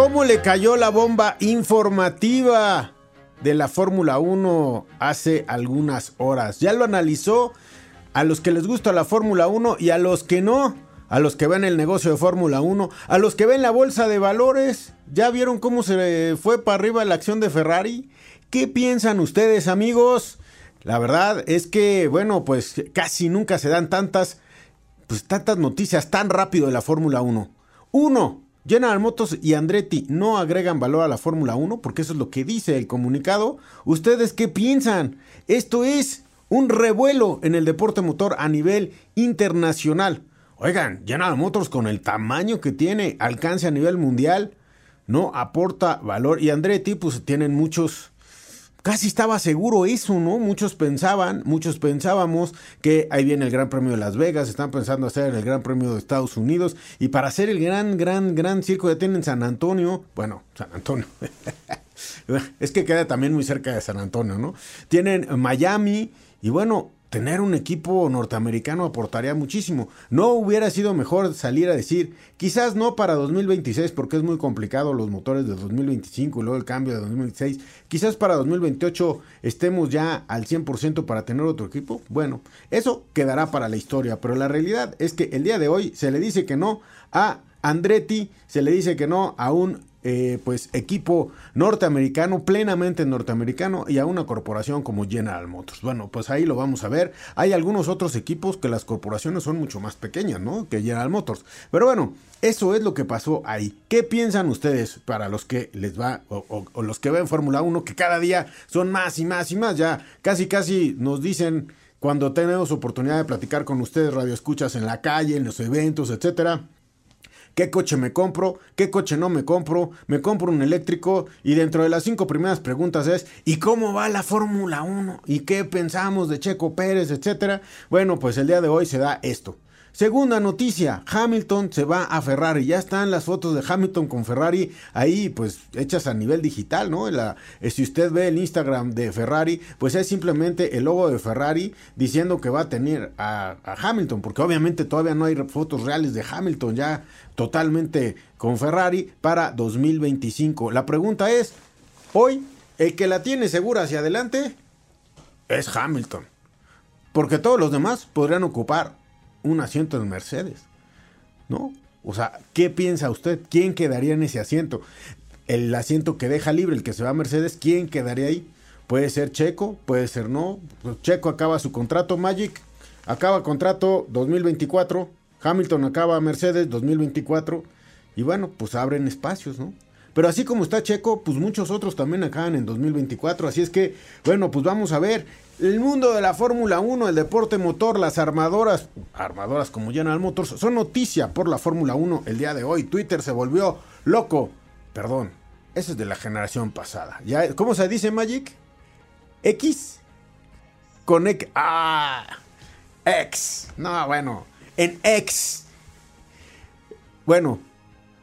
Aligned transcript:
¿Cómo 0.00 0.24
le 0.24 0.40
cayó 0.40 0.76
la 0.76 0.88
bomba 0.88 1.36
informativa 1.40 2.94
de 3.42 3.52
la 3.52 3.68
Fórmula 3.68 4.18
1 4.18 4.86
hace 4.98 5.44
algunas 5.46 6.14
horas? 6.16 6.58
Ya 6.58 6.72
lo 6.72 6.86
analizó 6.86 7.52
a 8.14 8.24
los 8.24 8.40
que 8.40 8.50
les 8.50 8.66
gusta 8.66 8.94
la 8.94 9.04
Fórmula 9.04 9.46
1 9.46 9.76
y 9.78 9.90
a 9.90 9.98
los 9.98 10.24
que 10.24 10.40
no, 10.40 10.74
a 11.10 11.20
los 11.20 11.36
que 11.36 11.48
ven 11.48 11.64
el 11.64 11.76
negocio 11.76 12.10
de 12.12 12.16
Fórmula 12.16 12.62
1, 12.62 12.88
a 13.08 13.18
los 13.18 13.34
que 13.34 13.44
ven 13.44 13.60
la 13.60 13.70
bolsa 13.70 14.08
de 14.08 14.18
valores. 14.18 14.94
¿Ya 15.12 15.28
vieron 15.28 15.58
cómo 15.58 15.82
se 15.82 16.34
fue 16.40 16.64
para 16.64 16.76
arriba 16.76 17.04
la 17.04 17.16
acción 17.16 17.38
de 17.38 17.50
Ferrari? 17.50 18.08
¿Qué 18.48 18.68
piensan 18.68 19.20
ustedes, 19.20 19.68
amigos? 19.68 20.38
La 20.82 20.98
verdad 20.98 21.44
es 21.46 21.66
que, 21.66 22.08
bueno, 22.08 22.46
pues 22.46 22.84
casi 22.94 23.28
nunca 23.28 23.58
se 23.58 23.68
dan 23.68 23.90
tantas, 23.90 24.38
pues 25.06 25.24
tantas 25.24 25.58
noticias 25.58 26.10
tan 26.10 26.30
rápido 26.30 26.68
de 26.68 26.72
la 26.72 26.80
Fórmula 26.80 27.20
1. 27.20 27.50
Uno, 27.92 28.49
General 28.66 29.00
Motors 29.00 29.38
y 29.40 29.54
Andretti 29.54 30.06
no 30.08 30.38
agregan 30.38 30.80
valor 30.80 31.02
a 31.02 31.08
la 31.08 31.18
Fórmula 31.18 31.54
1 31.54 31.80
porque 31.80 32.02
eso 32.02 32.12
es 32.12 32.18
lo 32.18 32.30
que 32.30 32.44
dice 32.44 32.76
el 32.76 32.86
comunicado. 32.86 33.58
¿Ustedes 33.84 34.32
qué 34.32 34.48
piensan? 34.48 35.16
Esto 35.48 35.84
es 35.84 36.24
un 36.48 36.68
revuelo 36.68 37.40
en 37.42 37.54
el 37.54 37.64
deporte 37.64 38.02
motor 38.02 38.36
a 38.38 38.48
nivel 38.48 38.92
internacional. 39.14 40.22
Oigan, 40.56 41.02
General 41.06 41.36
Motors 41.36 41.70
con 41.70 41.86
el 41.86 42.02
tamaño 42.02 42.60
que 42.60 42.72
tiene, 42.72 43.16
alcance 43.18 43.66
a 43.66 43.70
nivel 43.70 43.96
mundial, 43.96 44.52
no 45.06 45.32
aporta 45.34 45.96
valor. 46.02 46.42
Y 46.42 46.50
Andretti, 46.50 46.96
pues 46.96 47.24
tienen 47.24 47.54
muchos 47.54 48.09
casi 48.82 49.06
estaba 49.06 49.38
seguro 49.38 49.86
eso, 49.86 50.18
¿no? 50.18 50.38
Muchos 50.38 50.74
pensaban, 50.74 51.42
muchos 51.44 51.78
pensábamos 51.78 52.54
que 52.80 53.08
ahí 53.10 53.24
viene 53.24 53.44
el 53.44 53.50
Gran 53.50 53.68
Premio 53.68 53.92
de 53.92 53.96
Las 53.96 54.16
Vegas, 54.16 54.48
están 54.48 54.70
pensando 54.70 55.06
hacer 55.06 55.34
el 55.34 55.44
Gran 55.44 55.62
Premio 55.62 55.92
de 55.92 55.98
Estados 55.98 56.36
Unidos 56.36 56.76
y 56.98 57.08
para 57.08 57.28
hacer 57.28 57.48
el 57.48 57.60
gran, 57.60 57.96
gran, 57.96 58.34
gran 58.34 58.62
circo 58.62 58.88
ya 58.88 58.98
tienen 58.98 59.22
San 59.22 59.42
Antonio, 59.42 60.04
bueno, 60.14 60.42
San 60.54 60.72
Antonio, 60.72 61.06
es 62.60 62.72
que 62.72 62.84
queda 62.84 63.06
también 63.06 63.34
muy 63.34 63.44
cerca 63.44 63.74
de 63.74 63.80
San 63.80 63.98
Antonio, 63.98 64.38
¿no? 64.38 64.54
Tienen 64.88 65.26
Miami 65.38 66.12
y 66.42 66.50
bueno, 66.50 66.90
tener 67.10 67.40
un 67.40 67.54
equipo 67.54 68.08
norteamericano 68.08 68.84
aportaría 68.84 69.34
muchísimo. 69.34 69.88
No 70.08 70.28
hubiera 70.28 70.70
sido 70.70 70.94
mejor 70.94 71.34
salir 71.34 71.68
a 71.68 71.76
decir, 71.76 72.14
quizás 72.36 72.76
no 72.76 72.94
para 72.96 73.14
2026 73.14 73.90
porque 73.92 74.16
es 74.16 74.22
muy 74.22 74.38
complicado 74.38 74.94
los 74.94 75.10
motores 75.10 75.46
de 75.46 75.56
2025 75.56 76.40
y 76.40 76.42
luego 76.44 76.56
el 76.56 76.64
cambio 76.64 76.94
de 76.94 77.00
2026. 77.00 77.58
Quizás 77.88 78.16
para 78.16 78.36
2028 78.36 79.20
estemos 79.42 79.90
ya 79.90 80.24
al 80.28 80.46
100% 80.46 81.04
para 81.04 81.24
tener 81.24 81.44
otro 81.44 81.66
equipo. 81.66 82.00
Bueno, 82.08 82.40
eso 82.70 83.04
quedará 83.12 83.50
para 83.50 83.68
la 83.68 83.76
historia, 83.76 84.20
pero 84.20 84.36
la 84.36 84.48
realidad 84.48 84.94
es 85.00 85.12
que 85.12 85.30
el 85.32 85.42
día 85.42 85.58
de 85.58 85.68
hoy 85.68 85.92
se 85.94 86.12
le 86.12 86.20
dice 86.20 86.46
que 86.46 86.56
no 86.56 86.80
a 87.12 87.40
Andretti, 87.62 88.30
se 88.46 88.62
le 88.62 88.70
dice 88.70 88.94
que 88.94 89.08
no 89.08 89.34
a 89.36 89.52
un 89.52 89.80
eh, 90.02 90.38
pues 90.44 90.70
equipo 90.72 91.30
norteamericano, 91.52 92.44
plenamente 92.44 93.04
norteamericano 93.04 93.84
y 93.86 93.98
a 93.98 94.06
una 94.06 94.24
corporación 94.24 94.82
como 94.82 95.06
General 95.06 95.46
Motors. 95.46 95.82
Bueno, 95.82 96.08
pues 96.08 96.30
ahí 96.30 96.46
lo 96.46 96.56
vamos 96.56 96.84
a 96.84 96.88
ver. 96.88 97.12
Hay 97.34 97.52
algunos 97.52 97.88
otros 97.88 98.16
equipos 98.16 98.56
que 98.56 98.70
las 98.70 98.86
corporaciones 98.86 99.42
son 99.42 99.58
mucho 99.58 99.78
más 99.78 99.96
pequeñas, 99.96 100.40
¿no? 100.40 100.66
Que 100.70 100.80
General 100.80 101.10
Motors. 101.10 101.44
Pero 101.70 101.84
bueno, 101.84 102.14
eso 102.40 102.74
es 102.74 102.82
lo 102.82 102.94
que 102.94 103.04
pasó 103.04 103.42
ahí. 103.44 103.76
¿Qué 103.88 104.02
piensan 104.02 104.48
ustedes 104.48 105.00
para 105.04 105.28
los 105.28 105.44
que 105.44 105.68
les 105.74 106.00
va 106.00 106.22
o, 106.28 106.64
los 106.82 106.98
que 106.98 107.10
ven 107.10 107.28
Fórmula 107.28 107.60
1 107.60 107.84
que 107.84 107.94
cada 107.94 108.18
día 108.18 108.46
son 108.68 108.90
más 108.90 109.18
y 109.18 109.26
más 109.26 109.52
y 109.52 109.56
más? 109.56 109.76
Ya 109.76 110.06
casi 110.22 110.46
casi 110.46 110.96
nos 110.98 111.20
dicen 111.20 111.74
cuando 111.98 112.32
tenemos 112.32 112.70
oportunidad 112.70 113.18
de 113.18 113.26
platicar 113.26 113.66
con 113.66 113.82
ustedes, 113.82 114.14
radio 114.14 114.32
escuchas 114.32 114.74
en 114.76 114.86
la 114.86 115.02
calle, 115.02 115.36
en 115.36 115.44
los 115.44 115.60
eventos, 115.60 116.08
etcétera 116.08 116.62
qué 117.60 117.68
coche 117.68 117.98
me 117.98 118.14
compro, 118.14 118.58
qué 118.74 118.88
coche 118.88 119.18
no 119.18 119.28
me 119.28 119.44
compro, 119.44 119.90
me 120.06 120.22
compro 120.22 120.50
un 120.50 120.62
eléctrico 120.62 121.26
y 121.42 121.56
dentro 121.56 121.82
de 121.82 121.90
las 121.90 122.04
cinco 122.04 122.26
primeras 122.26 122.58
preguntas 122.58 123.06
es 123.06 123.26
¿y 123.44 123.58
cómo 123.58 123.92
va 123.92 124.08
la 124.08 124.22
Fórmula 124.22 124.80
1? 124.80 125.20
¿Y 125.26 125.40
qué 125.40 125.66
pensamos 125.66 126.30
de 126.30 126.40
Checo 126.40 126.74
Pérez, 126.74 127.10
etcétera? 127.10 127.60
Bueno, 127.90 128.18
pues 128.18 128.38
el 128.38 128.46
día 128.46 128.62
de 128.62 128.68
hoy 128.68 128.86
se 128.86 128.96
da 128.96 129.20
esto. 129.22 129.58
Segunda 129.92 130.38
noticia, 130.38 131.02
Hamilton 131.06 131.72
se 131.72 131.84
va 131.84 132.04
a 132.04 132.22
Ferrari. 132.22 132.64
Ya 132.64 132.78
están 132.78 133.10
las 133.10 133.24
fotos 133.24 133.54
de 133.54 133.62
Hamilton 133.66 134.06
con 134.06 134.24
Ferrari 134.24 134.72
ahí, 134.92 135.28
pues 135.28 135.60
hechas 135.74 136.06
a 136.06 136.14
nivel 136.14 136.42
digital, 136.42 136.90
¿no? 136.90 137.10
La, 137.10 137.36
eh, 137.60 137.70
si 137.70 137.82
usted 137.82 138.12
ve 138.12 138.28
el 138.28 138.38
Instagram 138.38 138.92
de 138.92 139.12
Ferrari, 139.12 139.60
pues 139.78 139.96
es 139.96 140.06
simplemente 140.06 140.76
el 140.76 140.84
logo 140.84 141.10
de 141.10 141.18
Ferrari 141.18 141.74
diciendo 141.96 142.40
que 142.40 142.50
va 142.50 142.60
a 142.60 142.68
tener 142.68 143.12
a, 143.18 143.56
a 143.64 143.88
Hamilton, 143.88 144.20
porque 144.20 144.42
obviamente 144.42 144.84
todavía 144.84 145.14
no 145.14 145.24
hay 145.24 145.34
fotos 145.48 145.82
reales 145.82 146.14
de 146.14 146.24
Hamilton 146.28 146.76
ya 146.76 147.04
totalmente 147.34 148.14
con 148.38 148.58
Ferrari 148.58 149.12
para 149.20 149.50
2025. 149.50 150.70
La 150.70 150.86
pregunta 150.86 151.30
es, 151.30 151.52
hoy, 152.12 152.44
el 152.78 152.94
que 152.94 153.08
la 153.08 153.22
tiene 153.22 153.48
segura 153.48 153.82
hacia 153.82 153.98
adelante 153.98 154.54
es 155.48 155.76
Hamilton. 155.76 156.24
Porque 157.12 157.38
todos 157.38 157.58
los 157.58 157.72
demás 157.72 158.06
podrían 158.12 158.44
ocupar 158.44 158.99
un 159.42 159.60
asiento 159.60 160.00
en 160.00 160.08
Mercedes. 160.08 160.62
¿No? 161.48 161.72
O 162.04 162.14
sea, 162.14 162.38
¿qué 162.52 162.70
piensa 162.70 163.10
usted? 163.10 163.40
¿Quién 163.48 163.74
quedaría 163.74 164.14
en 164.14 164.22
ese 164.22 164.40
asiento? 164.40 164.80
El 165.46 165.74
asiento 165.74 166.16
que 166.16 166.28
deja 166.28 166.52
libre, 166.52 166.76
el 166.76 166.82
que 166.82 166.92
se 166.92 167.02
va 167.02 167.10
a 167.10 167.14
Mercedes, 167.14 167.58
¿quién 167.60 167.88
quedaría 167.88 168.26
ahí? 168.26 168.48
Puede 168.86 169.10
ser 169.10 169.32
Checo, 169.32 169.76
puede 169.84 170.08
ser 170.08 170.28
no. 170.28 170.58
Pues 170.82 171.00
Checo 171.02 171.28
acaba 171.28 171.58
su 171.58 171.72
contrato, 171.72 172.16
Magic 172.16 172.60
acaba 173.06 173.42
contrato 173.42 174.06
2024, 174.10 175.08
Hamilton 175.42 175.84
acaba 175.84 176.20
Mercedes 176.20 176.68
2024 176.70 177.64
y 178.16 178.22
bueno, 178.22 178.50
pues 178.56 178.74
abren 178.74 179.08
espacios, 179.08 179.58
¿no? 179.58 179.72
Pero 180.12 180.28
así 180.28 180.44
como 180.44 180.64
está 180.64 180.82
Checo, 180.82 181.22
pues 181.22 181.36
muchos 181.36 181.70
otros 181.70 181.94
también 181.94 182.24
acaban 182.24 182.54
en 182.56 182.66
2024. 182.66 183.48
Así 183.48 183.62
es 183.62 183.70
que, 183.70 183.96
bueno, 184.24 184.50
pues 184.50 184.64
vamos 184.64 184.92
a 184.92 184.98
ver. 184.98 185.26
El 185.60 185.78
mundo 185.78 186.14
de 186.14 186.22
la 186.22 186.32
Fórmula 186.32 186.80
1, 186.80 187.08
el 187.08 187.14
deporte 187.14 187.58
motor, 187.58 187.98
las 187.98 188.16
armadoras, 188.18 188.88
armadoras 189.12 189.70
como 189.70 189.92
General 189.92 190.18
Motors, 190.18 190.48
son 190.48 190.74
noticia 190.74 191.34
por 191.34 191.48
la 191.48 191.58
Fórmula 191.58 191.94
1 191.94 192.22
el 192.26 192.38
día 192.38 192.54
de 192.54 192.64
hoy. 192.64 192.84
Twitter 192.84 193.22
se 193.22 193.30
volvió 193.30 193.78
loco. 194.04 194.50
Perdón, 194.94 195.30
eso 195.74 195.92
es 195.92 195.98
de 195.98 196.06
la 196.06 196.16
generación 196.16 196.72
pasada. 196.72 197.20
¿Ya? 197.24 197.54
¿Cómo 197.54 197.74
se 197.74 197.88
dice 197.88 198.10
Magic? 198.10 198.52
X. 199.42 200.00
Con 201.04 201.26
X. 201.26 201.48
Ah, 201.54 202.26
X. 203.04 203.68
No, 203.76 204.06
bueno, 204.06 204.46
en 204.76 204.98
X. 205.02 205.66
Bueno, 207.26 207.60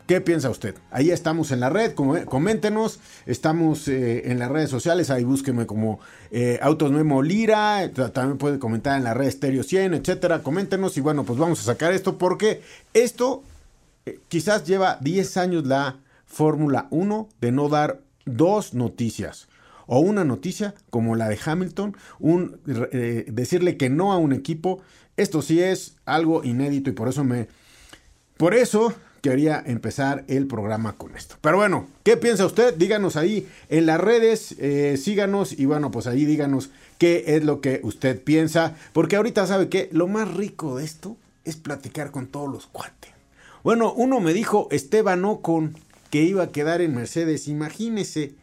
¿Qué 0.07 0.21
piensa 0.21 0.49
usted? 0.49 0.73
Ahí 0.89 1.11
estamos 1.11 1.51
en 1.51 1.59
la 1.59 1.69
red, 1.69 1.93
coméntenos, 1.93 3.01
estamos 3.25 3.89
eh, 3.89 4.31
en 4.31 4.39
las 4.39 4.49
redes 4.49 4.69
sociales, 4.69 5.09
ahí 5.09 5.25
búsqueme 5.25 5.65
como 5.65 5.99
eh, 6.31 6.59
Autos 6.61 6.93
Memo 6.93 7.21
Lira, 7.21 7.91
también 8.13 8.37
puede 8.37 8.57
comentar 8.57 8.97
en 8.97 9.03
la 9.03 9.13
red 9.13 9.29
Stereo 9.29 9.63
100, 9.63 9.95
etcétera, 9.95 10.43
coméntenos 10.43 10.95
y 10.95 11.01
bueno, 11.01 11.25
pues 11.25 11.37
vamos 11.37 11.59
a 11.59 11.63
sacar 11.63 11.91
esto 11.91 12.17
porque 12.17 12.61
esto 12.93 13.43
eh, 14.05 14.21
quizás 14.29 14.63
lleva 14.63 14.97
10 15.01 15.35
años 15.35 15.67
la 15.67 15.97
Fórmula 16.25 16.87
1 16.89 17.27
de 17.41 17.51
no 17.51 17.67
dar 17.67 17.99
dos 18.23 18.73
noticias 18.73 19.49
o 19.87 19.99
una 19.99 20.23
noticia 20.23 20.73
como 20.89 21.17
la 21.17 21.27
de 21.27 21.37
Hamilton, 21.43 21.97
un, 22.19 22.61
decirle 22.63 23.75
que 23.75 23.89
no 23.89 24.13
a 24.13 24.17
un 24.17 24.31
equipo, 24.31 24.79
esto 25.17 25.41
sí 25.41 25.61
es 25.61 25.97
algo 26.05 26.45
inédito 26.45 26.89
y 26.89 26.93
por 26.93 27.09
eso 27.09 27.25
me... 27.25 27.49
Por 28.37 28.53
eso 28.53 28.93
quería 29.29 29.61
empezar 29.65 30.23
el 30.29 30.47
programa 30.47 30.93
con 30.93 31.17
esto. 31.17 31.35
Pero 31.41 31.57
bueno, 31.57 31.87
¿qué 32.03 32.15
piensa 32.15 32.45
usted? 32.45 32.73
Díganos 32.75 33.17
ahí 33.17 33.45
en 33.67 33.85
las 33.85 33.99
redes, 33.99 34.55
eh, 34.57 34.95
síganos 34.97 35.51
y 35.51 35.65
bueno, 35.65 35.91
pues 35.91 36.07
ahí 36.07 36.23
díganos 36.23 36.69
qué 36.97 37.25
es 37.27 37.43
lo 37.43 37.59
que 37.59 37.81
usted 37.83 38.23
piensa. 38.23 38.77
Porque 38.93 39.17
ahorita 39.17 39.45
sabe 39.45 39.67
que 39.67 39.89
lo 39.91 40.07
más 40.07 40.33
rico 40.33 40.77
de 40.77 40.85
esto 40.85 41.17
es 41.43 41.57
platicar 41.57 42.11
con 42.11 42.27
todos 42.27 42.49
los 42.49 42.67
cuates. 42.67 43.11
Bueno, 43.63 43.91
uno 43.91 44.21
me 44.21 44.31
dijo 44.31 44.69
Esteban 44.71 45.25
Ocon 45.25 45.75
que 46.09 46.23
iba 46.23 46.43
a 46.43 46.51
quedar 46.53 46.79
en 46.79 46.95
Mercedes. 46.95 47.49
Imagínese, 47.49 48.33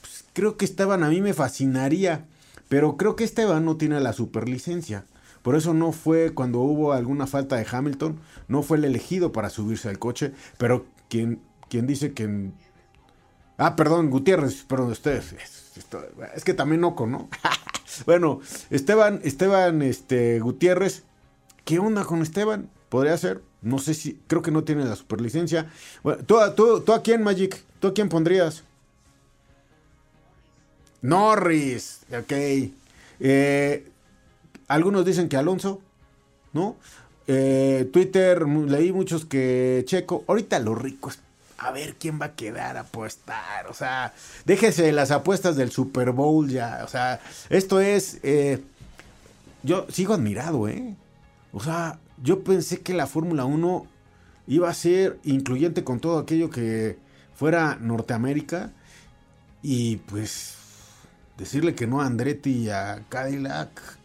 pues, 0.00 0.24
creo 0.34 0.56
que 0.56 0.66
Esteban 0.66 1.02
a 1.02 1.08
mí 1.08 1.20
me 1.20 1.34
fascinaría. 1.34 2.26
Pero 2.68 2.96
creo 2.96 3.16
que 3.16 3.24
Esteban 3.24 3.64
no 3.64 3.76
tiene 3.76 3.98
la 3.98 4.12
superlicencia. 4.12 5.04
Por 5.42 5.56
eso 5.56 5.74
no 5.74 5.92
fue 5.92 6.34
cuando 6.34 6.60
hubo 6.60 6.92
alguna 6.92 7.26
falta 7.26 7.56
de 7.56 7.66
Hamilton, 7.70 8.18
no 8.48 8.62
fue 8.62 8.78
el 8.78 8.84
elegido 8.84 9.32
para 9.32 9.50
subirse 9.50 9.88
al 9.88 9.98
coche, 9.98 10.32
pero 10.58 10.86
quien, 11.08 11.40
quien 11.68 11.86
dice 11.86 12.12
que... 12.12 12.50
Ah, 13.56 13.74
perdón, 13.76 14.10
Gutiérrez, 14.10 14.62
perdón, 14.64 14.92
ustedes. 14.92 15.34
Es, 16.34 16.44
que 16.44 16.54
también 16.54 16.84
Oco, 16.84 17.06
¿no? 17.06 17.28
bueno, 18.06 18.40
Esteban, 18.70 19.20
Esteban 19.24 19.82
este, 19.82 20.38
Gutiérrez, 20.40 21.02
¿qué 21.64 21.78
onda 21.78 22.04
con 22.04 22.22
Esteban? 22.22 22.70
Podría 22.88 23.16
ser, 23.16 23.42
no 23.62 23.78
sé 23.78 23.94
si, 23.94 24.20
creo 24.26 24.42
que 24.42 24.50
no 24.50 24.64
tiene 24.64 24.84
la 24.84 24.96
superlicencia. 24.96 25.70
Bueno, 26.02 26.22
¿tú, 26.24 26.36
tú, 26.56 26.80
tú 26.80 26.92
a 26.92 27.02
quién, 27.02 27.22
Magic? 27.22 27.64
¿Tú 27.80 27.88
a 27.88 27.94
quién 27.94 28.08
pondrías? 28.08 28.64
Norris, 31.02 32.00
ok. 32.10 32.32
Eh, 33.20 33.88
algunos 34.68 35.04
dicen 35.04 35.28
que 35.28 35.36
Alonso, 35.36 35.80
¿no? 36.52 36.76
Eh, 37.26 37.88
Twitter, 37.92 38.46
leí 38.46 38.92
muchos 38.92 39.24
que 39.24 39.82
Checo. 39.86 40.24
Ahorita 40.28 40.58
los 40.60 40.80
ricos, 40.80 41.18
a 41.58 41.70
ver 41.72 41.96
quién 41.96 42.20
va 42.20 42.26
a 42.26 42.34
quedar 42.34 42.76
a 42.76 42.80
apostar. 42.80 43.66
O 43.68 43.74
sea, 43.74 44.14
déjese 44.44 44.92
las 44.92 45.10
apuestas 45.10 45.56
del 45.56 45.70
Super 45.70 46.12
Bowl 46.12 46.48
ya. 46.48 46.82
O 46.84 46.88
sea, 46.88 47.20
esto 47.50 47.80
es. 47.80 48.18
Eh, 48.22 48.62
yo 49.62 49.86
sigo 49.90 50.14
admirado, 50.14 50.68
¿eh? 50.68 50.94
O 51.52 51.60
sea, 51.60 51.98
yo 52.22 52.44
pensé 52.44 52.80
que 52.80 52.94
la 52.94 53.06
Fórmula 53.06 53.44
1 53.44 53.86
iba 54.46 54.70
a 54.70 54.74
ser 54.74 55.18
incluyente 55.24 55.84
con 55.84 56.00
todo 56.00 56.18
aquello 56.18 56.48
que 56.48 56.98
fuera 57.34 57.76
Norteamérica. 57.80 58.70
Y 59.62 59.96
pues 59.96 60.54
decirle 61.36 61.74
que 61.74 61.86
no 61.86 62.00
a 62.00 62.06
Andretti 62.06 62.50
y 62.50 62.70
a 62.70 63.02
Cadillac 63.08 63.97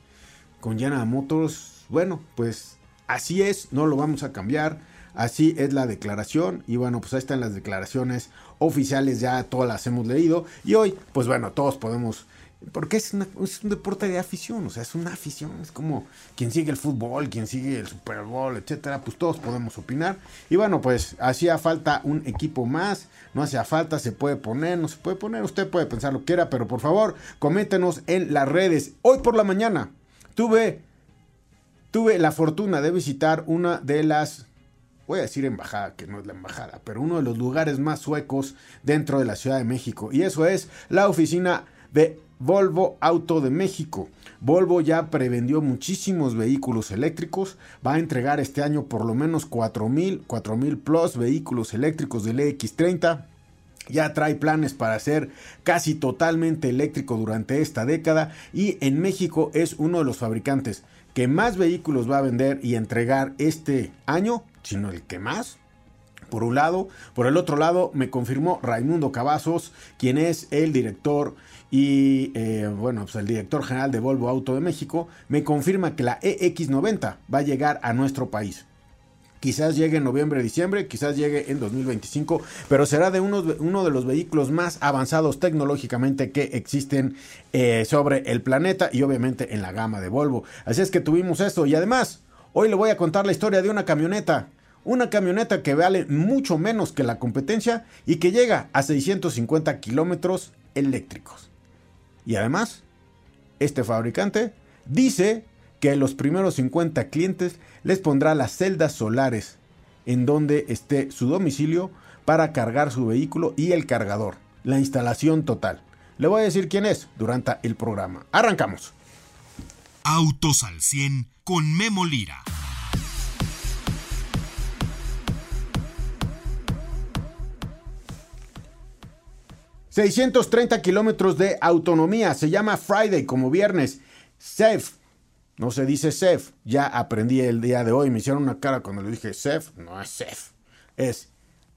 con 0.63 0.77
Yana 0.77 1.04
Motors, 1.04 1.83
bueno, 1.89 2.21
pues 2.36 2.77
así 3.07 3.42
es, 3.42 3.74
no 3.74 3.86
lo 3.86 3.98
vamos 3.98 4.24
a 4.24 4.31
cambiar. 4.31 4.80
Así 5.13 5.54
es 5.60 5.74
la 5.74 5.86
declaración 5.86 6.63
y 6.65 6.77
bueno, 6.77 7.00
pues 7.00 7.13
ahí 7.13 7.19
están 7.19 7.39
las 7.39 7.54
declaraciones 7.54 8.31
oficiales, 8.57 9.19
ya 9.19 9.44
todas 9.44 9.68
las 9.68 9.86
hemos 9.86 10.07
leído 10.07 10.45
y 10.63 10.74
hoy, 10.74 10.95
pues 11.12 11.27
bueno, 11.27 11.51
todos 11.51 11.75
podemos 11.75 12.25
porque 12.71 12.95
es, 12.95 13.13
un 13.13 13.27
deporte 13.69 14.07
de 14.07 14.18
afición, 14.18 14.65
o 14.65 14.69
sea, 14.69 14.83
es 14.83 14.95
una 14.95 15.12
afición, 15.12 15.51
es 15.62 15.71
como 15.74 16.07
quien 16.36 16.50
sigue 16.50 16.71
el 16.71 16.77
fútbol, 16.77 17.30
quien 17.30 17.45
sigue 17.45 17.77
el 17.77 17.88
Super 17.88 18.24
Bowl, 18.24 18.56
etcétera, 18.56 19.01
pues 19.01 19.18
todos 19.18 19.38
podemos 19.38 19.77
opinar. 19.77 20.15
Y 20.50 20.56
bueno, 20.56 20.81
pues 20.81 21.18
hacía 21.19 21.57
falta 21.57 22.00
un 22.06 22.25
equipo 22.25 22.65
más, 22.65 23.10
no 23.33 23.44
hacía 23.44 23.65
falta, 23.65 24.00
se 24.00 24.13
puede 24.13 24.38
poner, 24.38 24.80
no 24.80 24.88
se 24.88 24.95
puede 24.95 25.18
poner, 25.18 25.44
usted 25.44 25.69
puede 25.69 25.88
pensar 25.88 26.13
lo 26.13 26.19
que 26.19 26.25
quiera, 26.25 26.50
pero 26.50 26.65
por 26.68 26.80
favor, 26.80 27.15
coméntenos 27.38 28.01
en 28.07 28.33
las 28.33 28.48
redes. 28.48 28.94
Hoy 29.01 29.19
por 29.19 29.36
la 29.36 29.44
mañana 29.44 29.92
tuve, 30.35 30.81
tuve 31.91 32.19
la 32.19 32.31
fortuna 32.31 32.81
de 32.81 32.91
visitar 32.91 33.44
una 33.47 33.80
de 33.80 34.03
las 34.03 34.47
voy 35.07 35.19
a 35.19 35.24
decir 35.24 35.45
embajada, 35.45 35.95
que 35.95 36.07
no 36.07 36.19
es 36.19 36.25
la 36.25 36.33
embajada, 36.33 36.80
pero 36.83 37.01
uno 37.01 37.18
de 37.18 37.24
los 37.24 37.38
lugares 37.38 37.80
más 37.80 38.00
suecos 38.00 38.56
dentro 38.83 39.19
de 39.19 39.25
la 39.25 39.35
Ciudad 39.35 39.57
de 39.57 39.65
México. 39.65 40.09
Y 40.12 40.21
eso 40.21 40.45
es 40.45 40.69
la 40.89 41.09
oficina 41.09 41.65
de 41.91 42.19
Volvo 42.39 42.97
Auto 43.00 43.41
de 43.41 43.50
México. 43.50 44.09
Volvo 44.39 44.81
ya 44.81 45.09
prevendió 45.09 45.62
muchísimos 45.62 46.36
vehículos 46.36 46.91
eléctricos, 46.91 47.57
va 47.86 47.94
a 47.94 48.00
entregar 48.00 48.39
este 48.39 48.62
año 48.62 48.83
por 48.86 49.06
lo 49.06 49.13
menos 49.15 49.45
4000, 49.45 50.24
4000 50.27 50.77
plus 50.79 51.18
vehículos 51.18 51.74
eléctricos 51.74 52.24
del 52.24 52.39
EX30. 52.39 53.25
Ya 53.89 54.13
trae 54.13 54.35
planes 54.35 54.74
para 54.74 54.97
ser 55.00 55.30
casi 55.63 55.95
totalmente 55.95 56.69
eléctrico 56.69 57.18
durante 57.18 57.62
esta 57.62 57.85
década 57.85 58.31
y 58.53 58.77
en 58.81 59.00
México 59.00 59.51
es 59.53 59.74
uno 59.77 60.00
de 60.00 60.06
los 60.06 60.18
fabricantes 60.18 60.83
que 61.13 61.27
más 61.27 61.57
vehículos 61.57 62.09
va 62.09 62.18
a 62.18 62.21
vender 62.21 62.59
y 62.63 62.75
entregar 62.75 63.33
este 63.38 63.91
año, 64.06 64.44
sino 64.63 64.89
el 64.89 65.03
que 65.03 65.19
más 65.19 65.57
por 66.33 66.44
un 66.44 66.56
lado. 66.56 66.88
Por 67.13 67.27
el 67.27 67.38
otro 67.38 67.57
lado, 67.57 67.91
me 67.94 68.09
confirmó 68.09 68.59
Raimundo 68.63 69.12
Cavazos, 69.12 69.71
quien 70.00 70.18
es 70.18 70.47
el 70.50 70.74
director 70.74 71.36
y, 71.69 72.31
eh, 72.33 72.68
bueno, 72.75 73.01
pues 73.01 73.15
el 73.18 73.27
director 73.27 73.63
general 73.63 73.91
de 73.91 74.00
Volvo 74.00 74.29
Auto 74.29 74.56
de 74.56 74.62
México, 74.62 75.07
me 75.27 75.44
confirma 75.44 75.95
que 75.95 76.01
la 76.01 76.19
EX90 76.21 77.18
va 77.31 77.38
a 77.38 77.44
llegar 77.44 77.79
a 77.83 77.94
nuestro 77.94 78.31
país. 78.31 78.65
Quizás 79.44 79.75
llegue 79.75 79.98
en 79.98 80.06
noviembre, 80.06 80.42
diciembre, 80.42 80.88
quizás 80.88 81.18
llegue 81.18 81.51
en 81.51 81.60
2025, 81.60 82.42
pero 82.69 82.86
será 82.86 83.12
de 83.12 83.19
uno, 83.19 83.42
de 83.42 83.92
los 83.92 84.06
vehículos 84.06 84.51
más 84.51 84.78
avanzados 84.80 85.42
tecnológicamente 85.42 86.31
que 86.31 86.44
existen 86.54 87.18
eh, 87.51 87.84
sobre 87.84 88.19
el 88.31 88.42
planeta 88.42 88.90
y 88.94 89.01
obviamente 89.01 89.54
en 89.54 89.62
la 89.62 89.74
gama 89.74 90.00
de 90.00 90.07
Volvo. 90.07 90.45
Así 90.63 90.80
es 90.80 90.92
que 90.92 91.01
tuvimos 91.01 91.42
esto 91.42 91.66
y 91.66 91.75
además, 91.75 92.22
hoy 92.54 92.69
le 92.69 92.75
voy 92.75 92.90
a 92.90 92.95
contar 92.95 93.25
la 93.25 93.34
historia 93.34 93.62
de 93.62 93.69
una 93.69 93.84
camioneta 93.84 94.48
una 94.86 95.10
camioneta 95.10 95.62
que 95.62 95.75
vale 95.75 96.06
mucho 96.06 96.57
menos 96.57 96.94
que 96.94 97.04
la 97.04 97.19
competencia 97.19 97.86
y 98.06 98.16
que 98.18 98.31
llega 98.31 98.69
a 98.72 98.81
650 98.81 99.81
kilómetros 99.81 100.54
eléctricos. 100.74 101.50
Y 102.25 102.38
además, 102.38 102.84
este 103.60 103.84
fabricante 103.84 104.54
dice 104.86 105.44
que 105.83 105.97
los 105.97 106.13
primeros 106.13 106.56
50 106.56 107.09
clientes 107.09 107.59
les 107.83 108.00
pondrá 108.00 108.35
las 108.35 108.56
celdas 108.56 108.94
solares 108.94 109.57
en 110.06 110.25
donde 110.25 110.63
esté 110.69 111.12
su 111.12 111.27
domicilio 111.27 111.91
para 112.24 112.53
cargar 112.53 112.89
su 112.89 113.07
vehículo 113.07 113.53
y 113.57 113.74
el 113.74 113.85
cargador. 113.85 114.38
La 114.63 114.80
instalación 114.80 115.44
total. 115.44 115.81
Le 116.18 116.30
voy 116.30 116.39
a 116.39 116.45
decir 116.45 116.69
quién 116.69 116.85
es 116.85 117.09
durante 117.18 117.57
el 117.63 117.75
programa. 117.75 118.25
Arrancamos. 118.31 118.94
Autos 120.06 120.63
al 120.63 120.80
100 120.80 121.27
con 121.44 121.75
Memo 121.75 122.06
Lira. 122.06 122.41
630 129.89 130.81
kilómetros 130.81 131.38
de 131.38 131.57
autonomía. 131.59 132.33
Se 132.36 132.50
llama 132.50 132.77
Friday 132.77 133.25
como 133.25 133.51
viernes. 133.51 134.00
SEF. 134.38 135.02
No 135.63 135.71
se 135.71 135.86
dice 135.86 136.12
SEF. 136.12 136.51
Ya 136.65 136.88
aprendí 136.88 137.39
el 137.39 137.62
día 137.62 137.86
de 137.86 137.94
hoy. 137.94 138.10
Me 138.10 138.18
hicieron 138.18 138.44
una 138.44 138.60
cara 138.60 138.81
cuando 138.81 139.01
le 139.01 139.12
dije 139.12 139.33
SEF. 139.33 139.74
No 139.77 140.01
es 140.01 140.10
SEF. 140.10 140.51
Es 140.98 141.30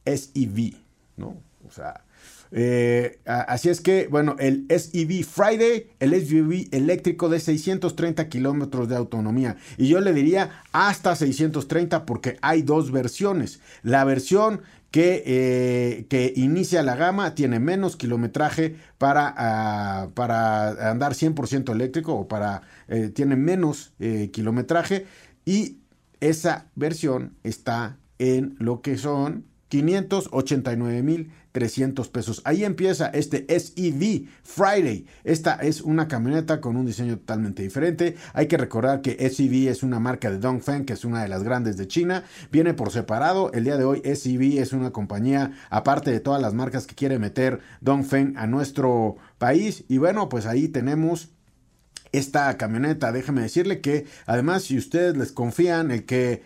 SEV. 0.04 0.74
¿No? 1.16 1.40
O 1.64 1.70
sea. 1.70 2.04
Eh, 2.52 3.18
así 3.24 3.68
es 3.68 3.80
que, 3.80 4.08
bueno, 4.08 4.36
el 4.38 4.66
SEV 4.68 5.24
Friday, 5.24 5.90
el 6.00 6.14
SUV 6.14 6.68
eléctrico 6.72 7.28
de 7.28 7.40
630 7.40 8.28
kilómetros 8.28 8.88
de 8.88 8.96
autonomía. 8.96 9.56
Y 9.76 9.88
yo 9.88 10.00
le 10.00 10.12
diría 10.12 10.62
hasta 10.72 11.16
630 11.16 12.06
porque 12.06 12.38
hay 12.42 12.62
dos 12.62 12.92
versiones. 12.92 13.60
La 13.82 14.04
versión 14.04 14.60
que, 14.90 15.22
eh, 15.26 16.06
que 16.08 16.32
inicia 16.36 16.82
la 16.82 16.96
gama, 16.96 17.34
tiene 17.34 17.60
menos 17.60 17.96
kilometraje 17.96 18.76
para, 18.98 19.34
ah, 19.36 20.08
para 20.14 20.90
andar 20.90 21.14
100% 21.14 21.72
eléctrico 21.72 22.14
o 22.14 22.28
para, 22.28 22.62
eh, 22.88 23.10
tiene 23.14 23.36
menos 23.36 23.92
kilometraje 24.32 25.06
y 25.44 25.78
esa 26.20 26.66
versión 26.74 27.34
está 27.42 27.98
en 28.18 28.56
lo 28.58 28.80
que 28.80 28.96
son 28.96 29.44
589 29.68 31.02
mil 31.02 31.30
300 31.56 32.10
pesos. 32.10 32.42
Ahí 32.44 32.64
empieza 32.64 33.06
este 33.06 33.46
SEV 33.48 34.26
Friday. 34.42 35.06
Esta 35.24 35.54
es 35.54 35.80
una 35.80 36.06
camioneta 36.06 36.60
con 36.60 36.76
un 36.76 36.84
diseño 36.84 37.16
totalmente 37.16 37.62
diferente. 37.62 38.14
Hay 38.34 38.46
que 38.46 38.58
recordar 38.58 39.00
que 39.00 39.16
SEV 39.30 39.70
es 39.70 39.82
una 39.82 39.98
marca 39.98 40.30
de 40.30 40.36
Dongfeng, 40.36 40.84
que 40.84 40.92
es 40.92 41.06
una 41.06 41.22
de 41.22 41.28
las 41.28 41.44
grandes 41.44 41.78
de 41.78 41.88
China. 41.88 42.24
Viene 42.52 42.74
por 42.74 42.90
separado. 42.90 43.50
El 43.54 43.64
día 43.64 43.78
de 43.78 43.84
hoy 43.84 44.02
SEV 44.04 44.60
es 44.60 44.74
una 44.74 44.90
compañía, 44.90 45.52
aparte 45.70 46.10
de 46.10 46.20
todas 46.20 46.42
las 46.42 46.52
marcas 46.52 46.86
que 46.86 46.94
quiere 46.94 47.18
meter 47.18 47.60
Dongfeng 47.80 48.36
a 48.36 48.46
nuestro 48.46 49.16
país. 49.38 49.84
Y 49.88 49.96
bueno, 49.96 50.28
pues 50.28 50.44
ahí 50.44 50.68
tenemos 50.68 51.30
esta 52.12 52.54
camioneta. 52.58 53.12
Déjeme 53.12 53.40
decirle 53.40 53.80
que 53.80 54.04
además 54.26 54.64
si 54.64 54.76
ustedes 54.76 55.16
les 55.16 55.32
confían 55.32 55.90
el 55.90 56.04
que 56.04 56.42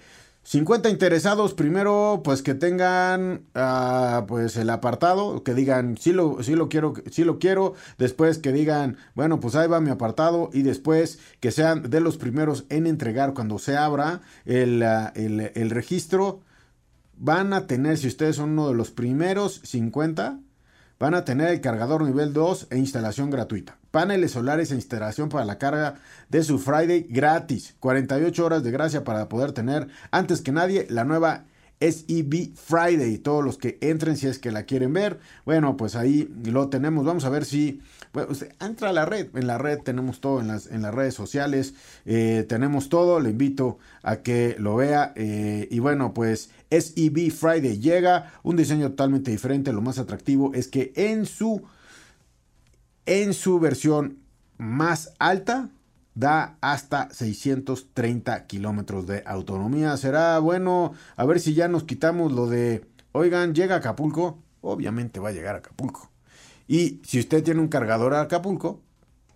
50 0.50 0.90
interesados, 0.90 1.54
primero 1.54 2.23
pues 2.25 2.42
que 2.42 2.54
tengan 2.54 3.45
uh, 3.54 4.26
pues 4.26 4.57
el 4.57 4.71
apartado, 4.71 5.45
que 5.45 5.54
digan 5.54 5.97
sí 5.97 6.12
lo, 6.12 6.42
sí 6.42 6.57
lo 6.57 6.69
quiero, 6.69 6.92
sí 7.09 7.23
lo 7.23 7.38
quiero, 7.38 7.75
después 7.99 8.38
que 8.38 8.50
digan, 8.50 8.97
bueno 9.14 9.38
pues 9.38 9.54
ahí 9.54 9.69
va 9.69 9.80
mi 9.80 9.90
apartado 9.90 10.50
y 10.52 10.62
después 10.62 11.21
que 11.38 11.52
sean 11.52 11.88
de 11.88 12.00
los 12.00 12.16
primeros 12.16 12.64
en 12.69 12.88
entregar 12.88 13.33
cuando 13.33 13.61
se 13.61 13.76
abra 13.76 14.23
el, 14.45 14.83
uh, 14.83 15.12
el, 15.14 15.52
el 15.54 15.71
registro, 15.71 16.40
van 17.16 17.52
a 17.52 17.69
tener, 17.69 17.97
si 17.97 18.09
ustedes 18.09 18.35
son 18.35 18.50
uno 18.50 18.66
de 18.71 18.75
los 18.75 18.90
primeros 18.90 19.61
50, 19.62 20.40
van 21.00 21.14
a 21.14 21.25
tener 21.25 21.49
el 21.49 21.61
cargador 21.62 22.04
nivel 22.04 22.33
2 22.33 22.69
e 22.71 22.78
instalación 22.78 23.30
gratuita. 23.30 23.78
Paneles 23.90 24.33
solares 24.33 24.71
e 24.71 24.76
instalación 24.76 25.30
para 25.30 25.47
la 25.47 25.59
carga 25.59 25.95
de 26.28 26.45
su 26.45 26.59
Friday 26.59 27.07
gratis. 27.09 27.75
48 27.80 28.45
horas 28.45 28.62
de 28.62 28.71
gracia 28.71 29.02
para 29.02 29.28
poder 29.28 29.52
tener 29.52 29.88
antes 30.12 30.42
que 30.42 30.52
nadie 30.52 30.87
la 30.90 31.04
nueva 31.04 31.47
SEB 31.80 32.54
Friday. 32.54 33.16
Todos 33.16 33.42
los 33.42 33.57
que 33.57 33.78
entren 33.80 34.19
si 34.19 34.26
es 34.26 34.38
que 34.38 34.52
la 34.52 34.64
quieren 34.64 34.92
ver. 34.92 35.19
Bueno, 35.47 35.78
pues 35.78 35.97
ahí 35.97 36.30
lo 36.45 36.69
tenemos. 36.69 37.07
Vamos 37.07 37.25
a 37.25 37.30
ver 37.30 37.47
si 37.47 37.80
Pues 38.12 38.47
entra 38.61 38.90
a 38.90 38.92
la 38.92 39.07
red, 39.07 39.35
en 39.35 39.47
la 39.47 39.57
red 39.57 39.78
tenemos 39.78 40.21
todo, 40.21 40.40
en 40.40 40.49
las, 40.49 40.66
en 40.66 40.83
las 40.83 40.92
redes 40.92 41.14
sociales 41.14 41.75
eh, 42.04 42.45
tenemos 42.49 42.88
todo, 42.88 43.21
le 43.21 43.30
invito 43.30 43.78
a 44.02 44.16
que 44.16 44.54
lo 44.59 44.76
vea. 44.76 45.12
Eh, 45.16 45.66
y 45.71 45.78
bueno, 45.78 46.12
pues 46.12 46.50
SEB 46.70 47.30
Friday 47.30 47.78
llega, 47.78 48.32
un 48.42 48.56
diseño 48.56 48.90
totalmente 48.90 49.30
diferente, 49.30 49.72
lo 49.72 49.82
más 49.82 49.98
atractivo 49.98 50.52
es 50.54 50.68
que 50.68 50.92
en 50.96 51.26
su, 51.26 51.62
en 53.06 53.34
su 53.34 53.58
versión 53.58 54.18
más 54.56 55.14
alta, 55.18 55.70
da 56.14 56.58
hasta 56.60 57.10
630 57.10 58.46
kilómetros 58.46 59.06
de 59.06 59.22
autonomía. 59.26 59.96
Será 59.96 60.38
bueno, 60.38 60.92
a 61.16 61.24
ver 61.24 61.40
si 61.40 61.54
ya 61.54 61.68
nos 61.68 61.84
quitamos 61.84 62.32
lo 62.32 62.46
de, 62.46 62.86
oigan, 63.12 63.54
llega 63.54 63.76
Acapulco. 63.76 64.38
Obviamente 64.60 65.20
va 65.20 65.30
a 65.30 65.32
llegar 65.32 65.54
a 65.54 65.58
Acapulco. 65.58 66.10
Y 66.68 67.00
si 67.04 67.18
usted 67.18 67.42
tiene 67.42 67.60
un 67.60 67.68
cargador 67.68 68.14
a 68.14 68.22
Acapulco, 68.22 68.80